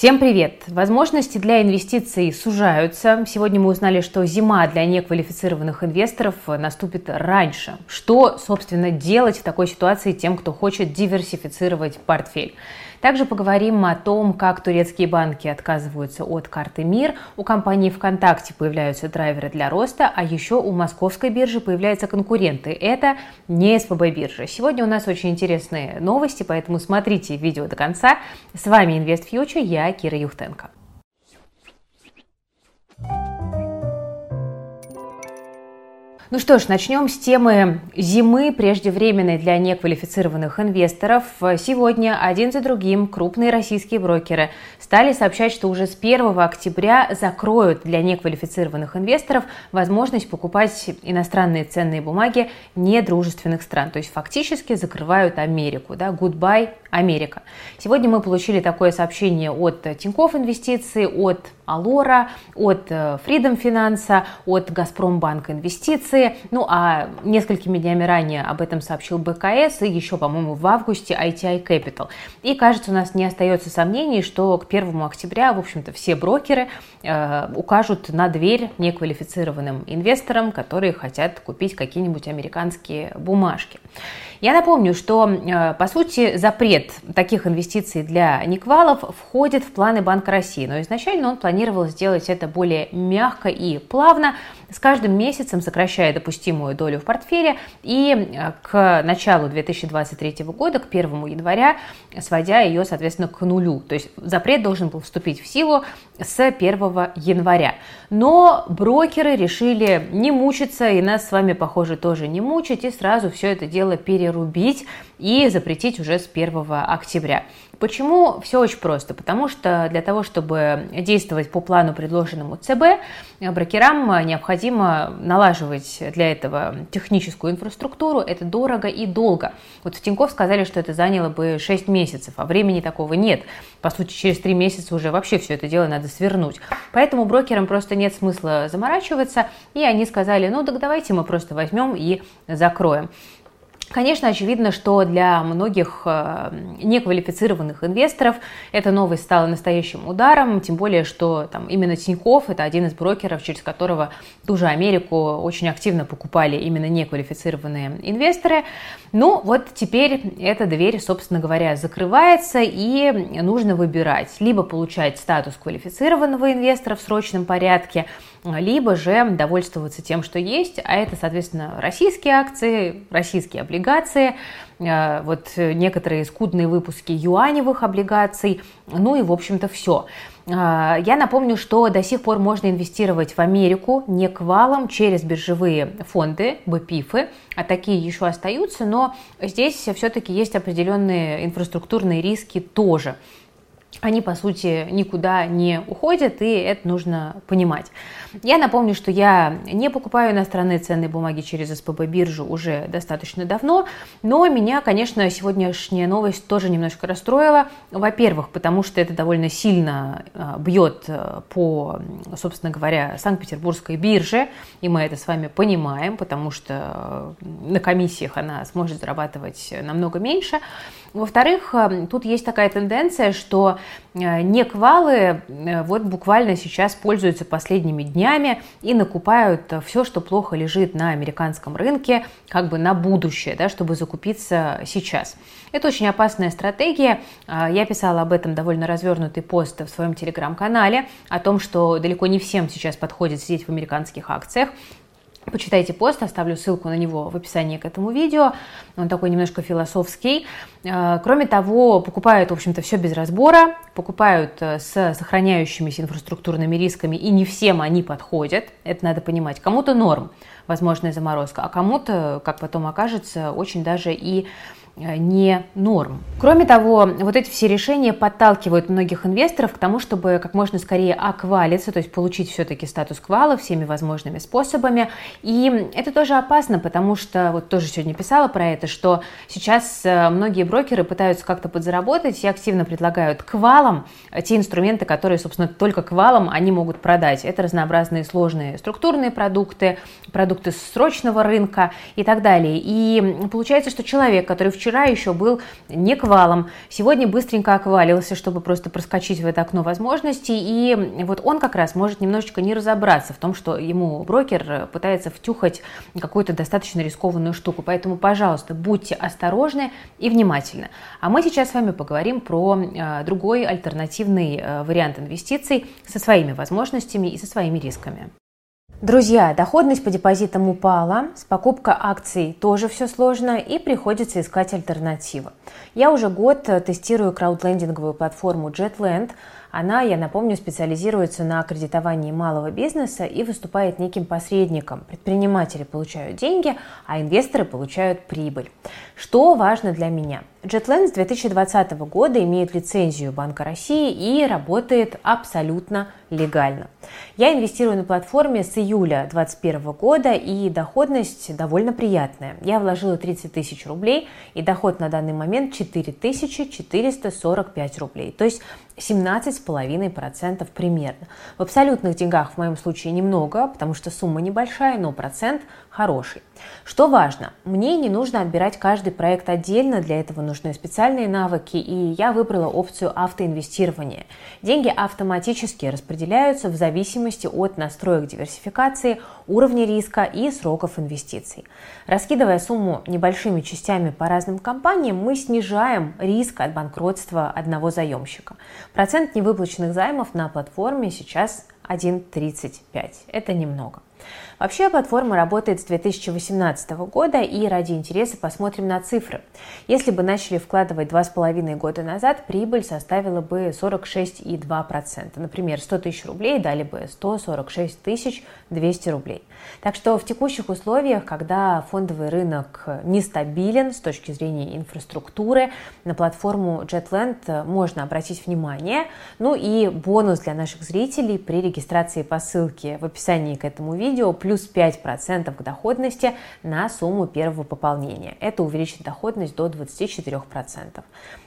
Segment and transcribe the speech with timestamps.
[0.00, 0.62] Всем привет!
[0.68, 3.22] Возможности для инвестиций сужаются.
[3.28, 7.76] Сегодня мы узнали, что зима для неквалифицированных инвесторов наступит раньше.
[7.86, 12.54] Что, собственно, делать в такой ситуации тем, кто хочет диверсифицировать портфель?
[13.00, 19.08] Также поговорим о том, как турецкие банки отказываются от карты МИР, у компании ВКонтакте появляются
[19.08, 22.72] драйверы для роста, а еще у московской биржи появляются конкуренты.
[22.72, 23.16] Это
[23.48, 24.46] не СПБ биржа.
[24.46, 28.18] Сегодня у нас очень интересные новости, поэтому смотрите видео до конца.
[28.54, 30.70] С вами Invest Future, я Кира Юхтенко.
[36.32, 41.24] Ну что ж, начнем с темы зимы, преждевременной для неквалифицированных инвесторов.
[41.58, 47.82] Сегодня один за другим крупные российские брокеры стали сообщать, что уже с 1 октября закроют
[47.82, 53.90] для неквалифицированных инвесторов возможность покупать иностранные ценные бумаги недружественных стран.
[53.90, 55.96] То есть фактически закрывают Америку.
[55.96, 56.10] Да?
[56.10, 57.42] Goodbye, Америка.
[57.78, 64.72] Сегодня мы получили такое сообщение от Тинькофф Инвестиции, от Алора, от э, Freedom Finance, от
[64.72, 66.36] Газпромбанк Инвестиции.
[66.50, 71.64] Ну а несколькими днями ранее об этом сообщил БКС и еще, по-моему, в августе ITI
[71.64, 72.08] Capital.
[72.42, 76.68] И кажется, у нас не остается сомнений, что к 1 октября, в общем-то, все брокеры
[77.02, 83.78] э, укажут на дверь неквалифицированным инвесторам, которые хотят купить какие-нибудь американские бумажки.
[84.40, 90.30] Я напомню, что, э, по сути, запрет таких инвестиций для Никвалов входит в планы Банка
[90.30, 94.36] России, но изначально он планировал сделать это более мягко и плавно,
[94.70, 100.86] с каждым месяцем сокращая допустимую долю в портфеле и э, к началу 2023 года, к
[100.90, 101.76] 1 января,
[102.20, 103.80] сводя ее, соответственно, к нулю.
[103.80, 105.84] То есть запрет должен был вступить в силу
[106.18, 106.78] с 1
[107.16, 107.74] января.
[108.10, 113.30] Но брокеры решили не мучиться, и нас с вами, похоже, тоже не мучить, и сразу
[113.30, 114.86] все это дело перерубить
[115.18, 117.44] и запретить уже с 1 октября.
[117.80, 118.40] Почему?
[118.42, 119.14] Все очень просто.
[119.14, 123.00] Потому что для того, чтобы действовать по плану, предложенному ЦБ,
[123.40, 128.20] брокерам необходимо налаживать для этого техническую инфраструктуру.
[128.20, 129.54] Это дорого и долго.
[129.82, 133.42] Вот в Тинькофф сказали, что это заняло бы 6 месяцев, а времени такого нет.
[133.80, 136.60] По сути, через 3 месяца уже вообще все это дело надо свернуть.
[136.92, 141.94] Поэтому брокерам просто нет смысла заморачиваться, и они сказали, ну так давайте мы просто возьмем
[141.96, 143.08] и закроем.
[143.92, 148.36] Конечно, очевидно, что для многих э, неквалифицированных инвесторов
[148.70, 153.42] эта новость стала настоящим ударом, тем более, что там, именно Тиньков это один из брокеров,
[153.42, 154.10] через которого
[154.46, 158.62] ту же Америку очень активно покупали именно неквалифицированные инвесторы.
[159.10, 163.10] Ну, вот теперь эта дверь, собственно говоря, закрывается, и
[163.42, 164.36] нужно выбирать.
[164.38, 168.06] Либо получать статус квалифицированного инвестора в срочном порядке,
[168.44, 174.36] либо же довольствоваться тем, что есть, а это, соответственно, российские акции, российские облигации,
[174.78, 180.06] э, вот некоторые скудные выпуски юаневых облигаций, ну и, в общем-то, все.
[180.46, 185.96] Э, я напомню, что до сих пор можно инвестировать в Америку не квалом через биржевые
[186.08, 193.16] фонды, БПИФы, а такие еще остаются, но здесь все-таки есть определенные инфраструктурные риски тоже
[194.00, 197.86] они, по сути, никуда не уходят, и это нужно понимать.
[198.42, 203.86] Я напомню, что я не покупаю иностранные ценные бумаги через СПБ биржу уже достаточно давно,
[204.22, 207.66] но меня, конечно, сегодняшняя новость тоже немножко расстроила.
[207.90, 212.00] Во-первых, потому что это довольно сильно а, бьет а, по,
[212.36, 214.48] собственно говоря, Санкт-Петербургской бирже,
[214.80, 220.20] и мы это с вами понимаем, потому что а, на комиссиях она сможет зарабатывать намного
[220.20, 220.60] меньше.
[221.12, 221.74] Во-вторых,
[222.08, 223.78] тут есть такая тенденция, что
[224.14, 231.10] не квалы вот буквально сейчас пользуются последними днями и накупают все, что плохо лежит на
[231.10, 235.36] американском рынке, как бы на будущее, да, чтобы закупиться сейчас.
[235.72, 237.20] Это очень опасная стратегия.
[237.48, 242.38] Я писала об этом довольно развернутый пост в своем телеграм-канале, о том, что далеко не
[242.38, 244.68] всем сейчас подходит сидеть в американских акциях.
[245.46, 248.52] Почитайте пост, оставлю ссылку на него в описании к этому видео.
[248.96, 250.46] Он такой немножко философский.
[250.84, 257.16] Э, кроме того, покупают, в общем-то, все без разбора, покупают э, с сохраняющимися инфраструктурными рисками,
[257.16, 258.66] и не всем они подходят.
[258.84, 259.60] Это надо понимать.
[259.60, 260.30] Кому-то норм
[260.66, 264.46] возможная заморозка, а кому-то, как потом окажется, очень даже и
[265.18, 266.22] не норм.
[266.40, 271.14] Кроме того, вот эти все решения подталкивают многих инвесторов к тому, чтобы как можно скорее
[271.14, 275.10] оквалиться, то есть получить все-таки статус квала всеми возможными способами.
[275.42, 280.30] И это тоже опасно, потому что, вот тоже сегодня писала про это, что сейчас э,
[280.30, 284.06] многие брокеры пытаются как-то подзаработать и активно предлагают квалам
[284.44, 287.44] те инструменты, которые, собственно, только квалам они могут продать.
[287.44, 289.98] Это разнообразные сложные структурные продукты,
[290.32, 292.80] продукты срочного рынка и так далее.
[292.82, 298.60] И получается, что человек, который вчера вчера еще был не квалом, сегодня быстренько оквалился, чтобы
[298.60, 303.32] просто проскочить в это окно возможностей, и вот он как раз может немножечко не разобраться
[303.32, 305.80] в том, что ему брокер пытается втюхать
[306.18, 307.82] какую-то достаточно рискованную штуку.
[307.82, 310.88] Поэтому, пожалуйста, будьте осторожны и внимательны.
[311.20, 316.50] А мы сейчас с вами поговорим про э, другой альтернативный э, вариант инвестиций со своими
[316.50, 318.30] возможностями и со своими рисками.
[319.02, 325.52] Друзья, доходность по депозитам упала, с покупкой акций тоже все сложно и приходится искать альтернативы.
[325.94, 329.30] Я уже год э, тестирую краудлендинговую платформу JetLand.
[329.70, 335.00] Она, я напомню, специализируется на кредитовании малого бизнеса и выступает неким посредником.
[335.08, 336.76] Предприниматели получают деньги,
[337.06, 338.70] а инвесторы получают прибыль.
[339.16, 340.42] Что важно для меня?
[340.62, 346.88] JetLand с 2020 года имеет лицензию Банка России и работает абсолютно легально.
[347.38, 352.58] Я инвестирую на платформе с июля 2021 года и доходность довольно приятная.
[352.60, 358.60] Я вложила 30 тысяч рублей и доход на данный момент 4445 рублей, то есть
[358.98, 361.26] 17,5% примерно.
[361.56, 366.42] В абсолютных деньгах в моем случае немного, потому что сумма небольшая, но процент хороший.
[366.84, 371.94] Что важно, мне не нужно отбирать каждый проект отдельно, для этого нужны специальные навыки, и
[372.18, 374.26] я выбрала опцию автоинвестирования.
[374.62, 381.64] Деньги автоматически распределяются в зависимости от настроек диверсификации, уровня риска и сроков инвестиций.
[382.06, 388.56] Раскидывая сумму небольшими частями по разным компаниям, мы снижаем риск от банкротства одного заемщика.
[388.92, 393.12] Процент невыплаченных займов на платформе сейчас 1,35.
[393.28, 394.02] Это немного.
[394.58, 399.40] Вообще платформа работает с 2018 года и ради интереса посмотрим на цифры.
[399.88, 405.30] Если бы начали вкладывать 2,5 года назад, прибыль составила бы 46,2%.
[405.36, 409.42] Например, 100 тысяч рублей дали бы 146 тысяч 200 рублей.
[409.80, 415.70] Так что в текущих условиях, когда фондовый рынок нестабилен с точки зрения инфраструктуры,
[416.04, 419.04] на платформу JetLand можно обратить внимание.
[419.38, 424.32] Ну и бонус для наших зрителей при регистрации по ссылке в описании к этому видео–
[424.40, 428.36] плюс 5% к доходности на сумму первого пополнения.
[428.40, 431.02] Это увеличит доходность до 24%.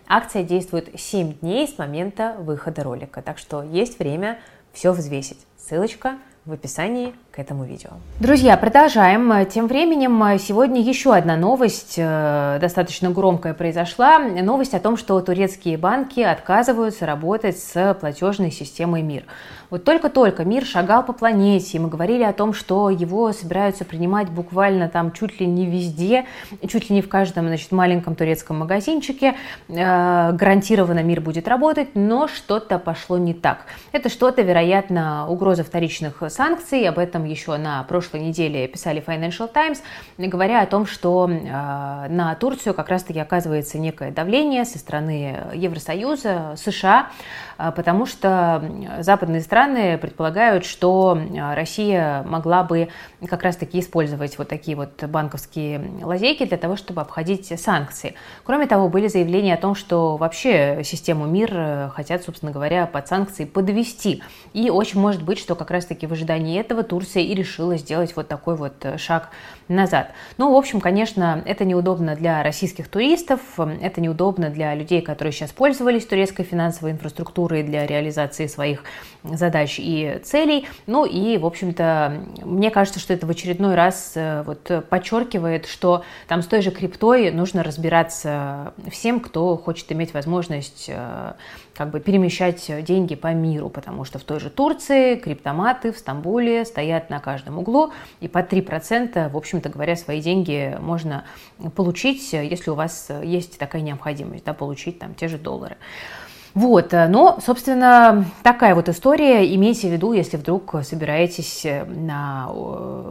[0.07, 4.39] Акция действует 7 дней с момента выхода ролика, так что есть время
[4.71, 5.45] все взвесить.
[5.57, 7.89] Ссылочка в описании к этому видео.
[8.19, 9.45] Друзья, продолжаем.
[9.47, 14.19] Тем временем сегодня еще одна новость, э, достаточно громкая произошла.
[14.19, 19.24] Новость о том, что турецкие банки отказываются работать с платежной системой МИР.
[19.71, 24.30] Вот только-только мир шагал по планете, и мы говорили о том, что его собираются принимать
[24.30, 26.27] буквально там чуть ли не везде,
[26.68, 29.33] чуть ли не в каждом значит, маленьком турецком магазинчике.
[29.69, 33.65] Э, гарантированно мир будет работать, но что-то пошло не так.
[33.91, 36.88] Это что-то, вероятно, угроза вторичных санкций.
[36.88, 39.81] Об этом еще на прошлой неделе писали Financial Times,
[40.17, 46.55] говоря о том, что э, на Турцию как раз-таки оказывается некое давление со стороны Евросоюза,
[46.57, 47.09] США,
[47.57, 48.63] э, потому что
[48.99, 52.89] западные страны предполагают, что а, Россия могла бы
[53.27, 58.15] как раз-таки использовать вот такие вот банковские лазейки для того, чтобы обходить санкции.
[58.43, 63.07] Кроме того, были заявления о том, что вообще систему МИР э, хотят, собственно говоря, под
[63.07, 64.23] санкции подвести.
[64.53, 68.27] И очень может быть, что как раз-таки в ожидании этого Турция и решила сделать вот
[68.27, 69.30] такой вот э, шаг
[69.68, 70.12] назад.
[70.38, 75.51] Ну, в общем, конечно, это неудобно для российских туристов, это неудобно для людей, которые сейчас
[75.51, 78.83] пользовались турецкой финансовой инфраструктурой для реализации своих
[79.24, 80.68] задач и целей.
[80.85, 86.04] Ну и, в общем-то, мне кажется, что это в очередной раз э, вот подчеркивает, что
[86.28, 91.33] там с той же криптой нужно разбираться всем, кто хочет иметь возможность э,
[91.75, 96.65] как бы перемещать деньги по миру, потому что в той же Турции криптоматы в Стамбуле
[96.65, 101.25] стоят на каждом углу, и по 3%, в общем-то говоря, свои деньги можно
[101.75, 105.77] получить, если у вас есть такая необходимость, да, получить там те же доллары.
[106.56, 109.56] Вот, э, но, собственно, такая вот история.
[109.56, 112.48] Имейте в виду, если вдруг собираетесь э, на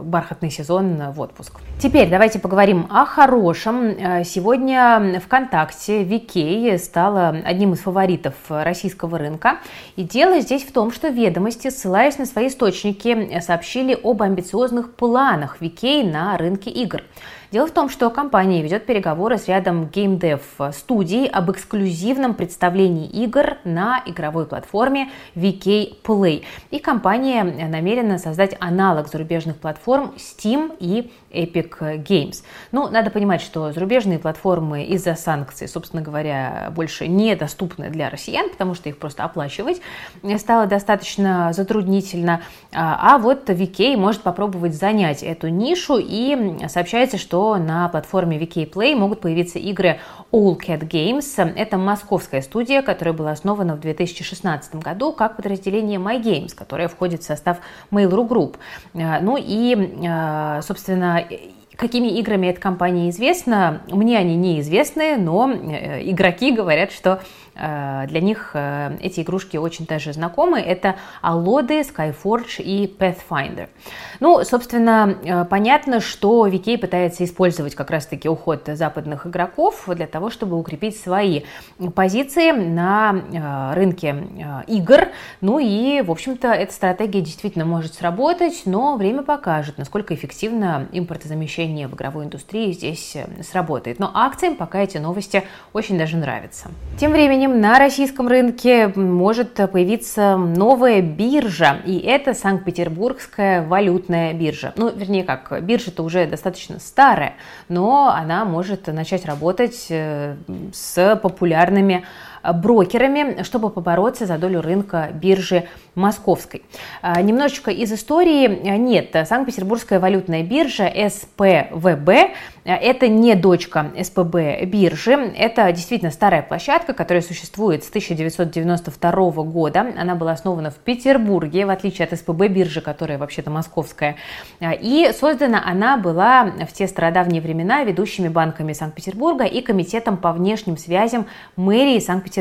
[0.03, 1.59] бархатный сезон в отпуск.
[1.77, 3.83] Теперь давайте поговорим о хорошем.
[3.83, 9.57] Э, сегодня ВКонтакте VK стала одним из фаворитов российского рынка.
[9.97, 15.57] И дело здесь в том, что ведомости, ссылаясь на свои источники, сообщили об амбициозных планах
[15.59, 17.01] VK на рынке игр.
[17.51, 23.32] Дело в том, что компания ведет переговоры с рядом геймдев студий об эксклюзивном представлении игр
[23.63, 26.43] на игровой платформе VK Play.
[26.71, 32.43] И компания намерена создать аналог зарубежных платформ Steam и Epic Games.
[32.71, 38.75] Ну, надо понимать, что зарубежные платформы из-за санкций, собственно говоря, больше недоступны для россиян, потому
[38.75, 39.81] что их просто оплачивать
[40.37, 42.41] стало достаточно затруднительно.
[42.73, 48.71] А, а вот VK может попробовать занять эту нишу, и сообщается, что на платформе VK
[48.71, 49.99] Play могут появиться игры
[50.31, 51.53] All Cat Games.
[51.55, 57.21] Это московская студия, которая была основана в 2016 году как подразделение My Games, которое входит
[57.21, 57.57] в состав
[57.91, 58.55] Mail.ru Group.
[58.93, 61.23] Э, ну и, э, собственно,
[61.75, 63.81] Какими играми эта компания известна?
[63.89, 67.19] Мне они неизвестны, но э, игроки говорят, что
[67.55, 70.59] для них э, эти игрушки очень даже знакомы.
[70.59, 73.69] Это Алоды, Skyforge и Pathfinder.
[74.19, 80.29] Ну, собственно, э, понятно, что VK пытается использовать как раз-таки уход западных игроков для того,
[80.29, 81.43] чтобы укрепить свои
[81.95, 84.15] позиции на рынке
[84.67, 85.09] игр.
[85.41, 91.87] Ну и, в общем-то, эта стратегия действительно может сработать, но время покажет, насколько эффективно импортозамещение
[91.87, 93.99] в игровой индустрии здесь сработает.
[93.99, 95.43] Но акциям пока эти новости
[95.73, 96.69] очень даже нравятся.
[96.97, 104.73] Тем временем временем на российском рынке может появиться новая биржа, и это Санкт-Петербургская валютная биржа.
[104.75, 107.33] Ну, вернее как, биржа-то уже достаточно старая,
[107.69, 110.35] но она может начать работать э,
[110.73, 112.05] с популярными
[112.43, 116.63] брокерами, чтобы побороться за долю рынка биржи московской.
[117.01, 118.47] А, немножечко из истории.
[118.77, 122.09] Нет, Санкт-Петербургская валютная биржа СПВБ–
[122.65, 129.11] это не дочка СПБ биржи, это действительно старая площадка, которая существует с 1992
[129.43, 129.93] года.
[129.97, 134.15] Она была основана в Петербурге, в отличие от СПБ биржи, которая вообще-то московская.
[134.61, 140.77] И создана она была в те стародавние времена ведущими банками Санкт-Петербурга и комитетом по внешним
[140.77, 142.32] связям мэрии Санкт-Петербурга.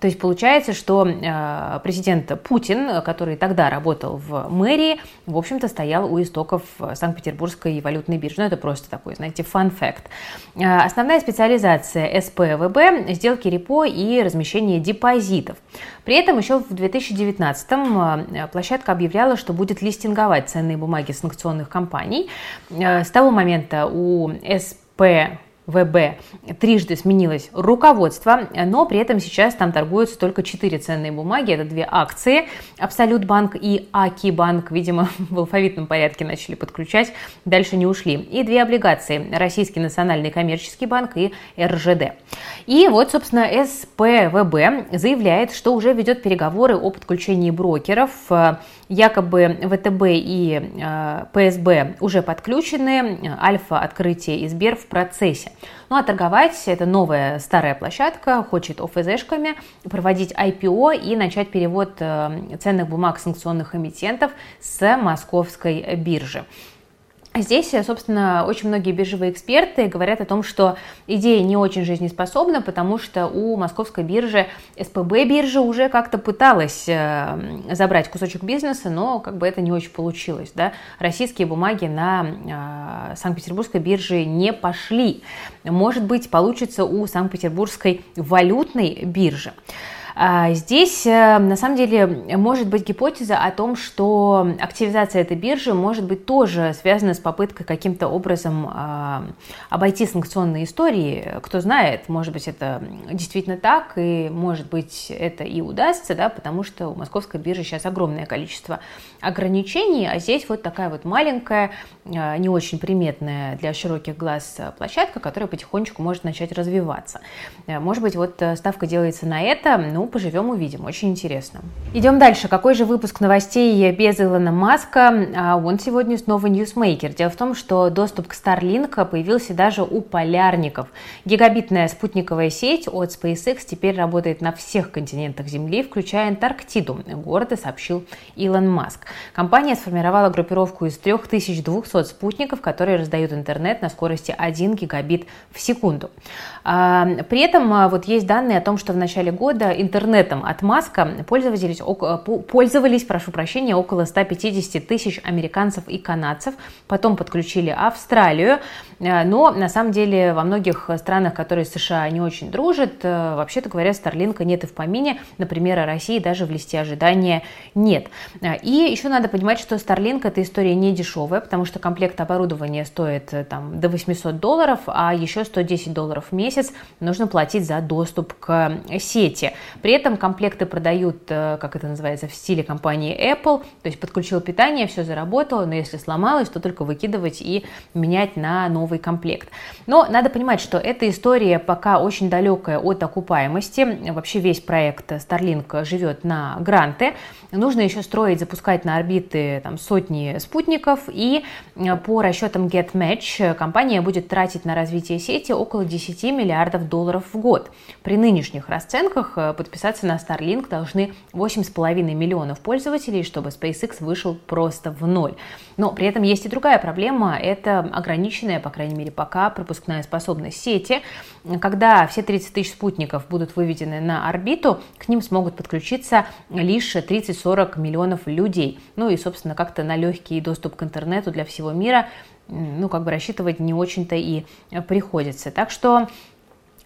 [0.00, 6.12] То есть получается, что а, президент Путин который тогда работал в мэрии, в общем-то, стоял
[6.12, 6.62] у истоков
[6.94, 8.36] Санкт-Петербургской валютной биржи.
[8.38, 10.04] Ну, это просто такой, знаете, фан-факт.
[10.60, 15.56] А, основная специализация СПВБ– сделки репо и размещение депозитов.
[16.04, 22.28] При этом еще в 2019-м а, площадка объявляла, что будет листинговать ценные бумаги санкционных компаний.
[22.70, 25.02] С того момента у СП
[25.66, 26.16] ВБ
[26.60, 31.52] трижды сменилось руководство, но при этом сейчас там торгуются только четыре ценные бумаги.
[31.52, 37.12] Это две акции Абсолют Банк и Аки Банк, видимо, в алфавитном порядке начали подключать,
[37.44, 38.14] дальше не ушли.
[38.14, 42.12] И две облигации Российский национальный коммерческий банк и РЖД.
[42.66, 48.10] И вот, собственно, СПВБ заявляет, что уже ведет переговоры о подключении брокеров
[48.88, 55.50] Якобы ВТБ и э, ПСБ уже подключены, Альфа, Открытие и Сбер в процессе.
[55.88, 62.56] Ну а торговать это новая старая площадка, хочет ОФЗшками проводить IPO и начать перевод э,
[62.60, 66.44] ценных бумаг санкционных эмитентов с московской биржи.
[67.38, 70.76] Здесь, собственно, очень многие биржевые эксперты говорят о том, что
[71.06, 74.46] идея не очень жизнеспособна, потому что у московской биржи,
[74.80, 77.38] СПБ биржа уже как-то пыталась э,
[77.72, 80.52] забрать кусочек бизнеса, но как бы это не очень получилось.
[80.54, 80.72] Да?
[80.98, 85.22] Российские бумаги на э, Санкт-Петербургской бирже не пошли.
[85.64, 89.52] Может быть, получится у Санкт-Петербургской валютной биржи.
[90.18, 92.06] А, здесь, э, на самом деле,
[92.38, 97.66] может быть гипотеза о том, что активизация этой биржи может быть тоже связана с попыткой
[97.66, 99.24] каким-то образом а,
[99.68, 101.34] обойти санкционные истории.
[101.42, 102.82] Кто знает, может быть, это
[103.12, 107.84] действительно так, и может быть, это и удастся, да, потому что у московской биржи сейчас
[107.84, 108.80] огромное количество
[109.20, 111.72] ограничений, а здесь вот такая вот маленькая,
[112.06, 117.20] а, не очень приметная для широких глаз площадка, которая потихонечку может начать развиваться.
[117.66, 120.84] Э, может быть, вот э, ставка делается на это, ну, поживем, увидим.
[120.84, 121.60] Очень интересно.
[121.92, 122.48] Идем дальше.
[122.48, 125.28] Какой же выпуск новостей без Илона Маска?
[125.36, 127.14] А, он сегодня снова ньюсмейкер.
[127.14, 130.88] Дело в том, что доступ к Starlink появился даже у полярников.
[131.24, 137.00] Гигабитная спутниковая сеть от SpaceX теперь работает на всех континентах Земли, включая Антарктиду.
[137.24, 138.04] Город сообщил
[138.36, 139.06] Илон Маск.
[139.32, 146.10] Компания сформировала группировку из 3200 спутников, которые раздают интернет на скорости 1 гигабит в секунду.
[146.64, 150.44] А, при этом а, вот есть данные о том, что в начале года интернет интернетом
[150.44, 151.80] от Маска пользовались,
[152.48, 156.54] пользовались, прошу прощения, около 150 тысяч американцев и канадцев.
[156.86, 158.58] Потом подключили Австралию.
[158.98, 163.34] Э, но на самом деле во многих странах, которые с США не очень дружат, э,
[163.36, 165.20] вообще-то говоря, Старлинка нет и в помине.
[165.38, 167.42] Например, о России даже в листе ожидания
[167.74, 168.08] нет.
[168.42, 172.84] Э, и еще надо понимать, что Starlink это история не дешевая, потому что комплект оборудования
[172.84, 178.34] стоит там, до 800 долларов, а еще 110 долларов в месяц нужно платить за доступ
[178.34, 179.52] к сети.
[179.86, 184.40] При этом комплекты продают, э, как это называется, в стиле компании Apple, то есть подключил
[184.40, 187.64] питание, все заработало, но если сломалось, то только выкидывать и
[187.94, 189.48] менять на новый комплект.
[189.86, 194.10] Но надо понимать, что эта история пока очень далекая от окупаемости.
[194.10, 197.12] Вообще весь проект Starlink живет на гранты.
[197.52, 201.04] Нужно еще строить, запускать на орбиты там, сотни спутников.
[201.06, 201.44] И
[201.76, 207.38] э, по расчетам GetMatch компания будет тратить на развитие сети около 10 миллиардов долларов в
[207.38, 207.70] год.
[208.02, 214.90] При нынешних расценках э, подписаться на Starlink должны 8,5 миллионов пользователей, чтобы SpaceX вышел просто
[214.90, 215.34] в ноль.
[215.76, 217.38] Но при этом есть и другая проблема.
[217.38, 221.02] Это ограниченная, по крайней мере пока, пропускная способность сети.
[221.60, 227.78] Когда все 30 тысяч спутников будут выведены на орбиту, к ним смогут подключиться лишь 30-40
[227.78, 228.80] миллионов людей.
[228.96, 232.06] Ну и, собственно, как-то на легкий доступ к интернету для всего мира
[232.48, 234.44] ну, как бы рассчитывать не очень-то и
[234.88, 235.50] приходится.
[235.50, 236.08] Так что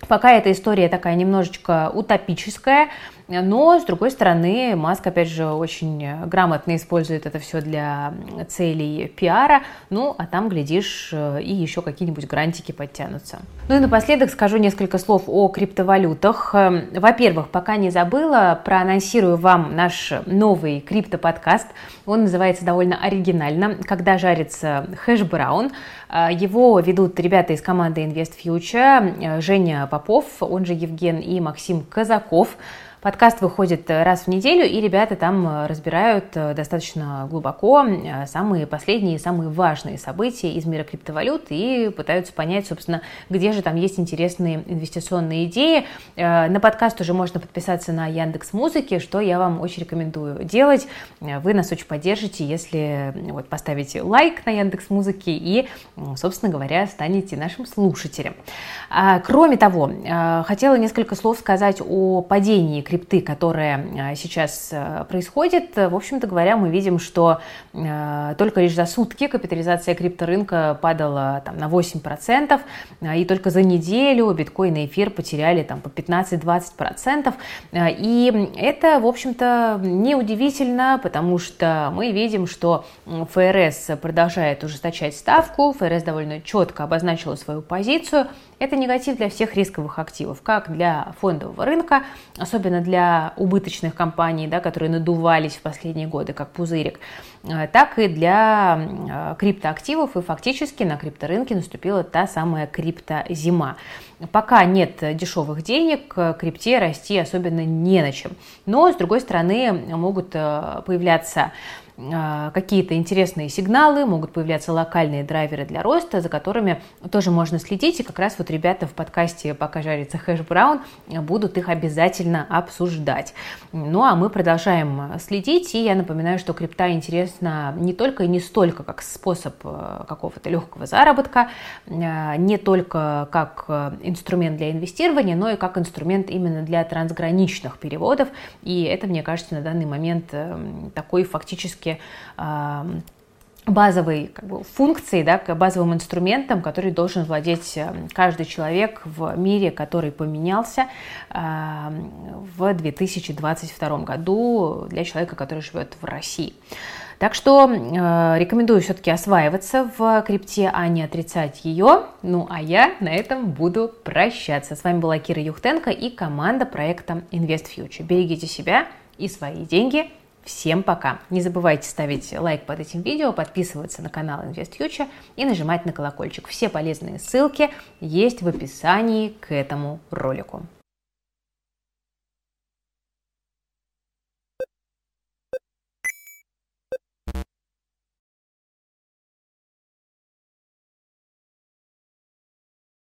[0.08, 2.88] Пока эта история такая немножечко утопическая,
[3.30, 8.12] но, с другой стороны, Маск, опять же, очень грамотно использует это все для
[8.48, 9.62] целей пиара.
[9.88, 13.38] Ну, а там, глядишь, и еще какие-нибудь грантики подтянутся.
[13.68, 16.54] Ну и напоследок скажу несколько слов о криптовалютах.
[16.54, 21.68] Во-первых, пока не забыла, проанонсирую вам наш новый криптоподкаст.
[22.06, 25.70] Он называется довольно оригинально «Когда жарится хэш-браун».
[26.08, 32.56] Его ведут ребята из команды Invest Future, Женя Попов, он же Евген, и Максим Казаков.
[33.00, 37.86] Подкаст выходит э, раз в неделю, и ребята там э, разбирают э, достаточно глубоко
[38.26, 43.76] самые последние, самые важные события из мира криптовалют и пытаются понять, собственно, где же там
[43.76, 45.86] есть интересные инвестиционные идеи.
[46.16, 50.86] На подкаст уже можно подписаться на Яндекс Музыки, что я вам очень рекомендую делать.
[51.20, 55.68] Вы нас очень поддержите, если вот, поставите лайк на Яндекс Музыке и,
[56.16, 58.34] собственно говоря, станете нашим слушателем.
[58.90, 59.90] А, кроме того,
[60.46, 66.56] хотела несколько слов сказать о падении крипты, которая э, сейчас э, происходит, в общем-то говоря,
[66.56, 67.40] мы видим, что
[67.72, 72.60] э, только лишь за сутки капитализация крипторынка падала там, на 8%,
[73.14, 77.32] и только за неделю биткоин и эфир потеряли там, по 15-20%.
[77.72, 86.02] И это, в общем-то, неудивительно, потому что мы видим, что ФРС продолжает ужесточать ставку, ФРС
[86.02, 88.26] довольно четко обозначила свою позицию,
[88.60, 92.04] это негатив для всех рисковых активов, как для фондового рынка,
[92.36, 97.00] особенно для убыточных компаний, да, которые надувались в последние годы, как пузырик,
[97.42, 100.14] э, так и для э, криптоактивов.
[100.16, 103.76] И фактически на крипторынке наступила та самая криптозима.
[104.30, 108.32] Пока нет дешевых денег, крипте расти особенно не на чем.
[108.66, 111.52] Но, с другой стороны, могут э, появляться
[112.54, 118.00] какие-то интересные сигналы, могут появляться локальные драйверы для роста, за которыми тоже можно следить.
[118.00, 123.34] И как раз вот ребята в подкасте «Пока жарится хэш браун» будут их обязательно обсуждать.
[123.72, 125.74] Ну а мы продолжаем следить.
[125.74, 130.48] И я напоминаю, что крипта интересна не только и не столько как способ э, какого-то
[130.48, 131.50] легкого заработка,
[131.86, 137.78] э, не только как э, инструмент для инвестирования, но и как инструмент именно для трансграничных
[137.78, 138.28] переводов.
[138.62, 140.34] И это, мне кажется, на данный момент
[140.94, 143.02] такой фактически все-таки
[143.66, 147.78] базовой как бы, функцией, да, базовым инструментом, который должен владеть
[148.12, 150.86] каждый человек в мире, который поменялся
[151.30, 151.38] э,
[152.56, 156.54] в 2022 году для человека, который живет в России.
[157.18, 162.06] Так что э, рекомендую все-таки осваиваться в крипте, а не отрицать ее.
[162.22, 164.74] Ну а я на этом буду прощаться.
[164.74, 168.04] С вами была Кира Юхтенко и команда проекта Invest Future.
[168.04, 168.86] Берегите себя
[169.18, 170.10] и свои деньги.
[170.44, 171.20] Всем пока!
[171.30, 176.48] Не забывайте ставить лайк под этим видео, подписываться на канал InvestFuture и нажимать на колокольчик.
[176.48, 180.62] Все полезные ссылки есть в описании к этому ролику.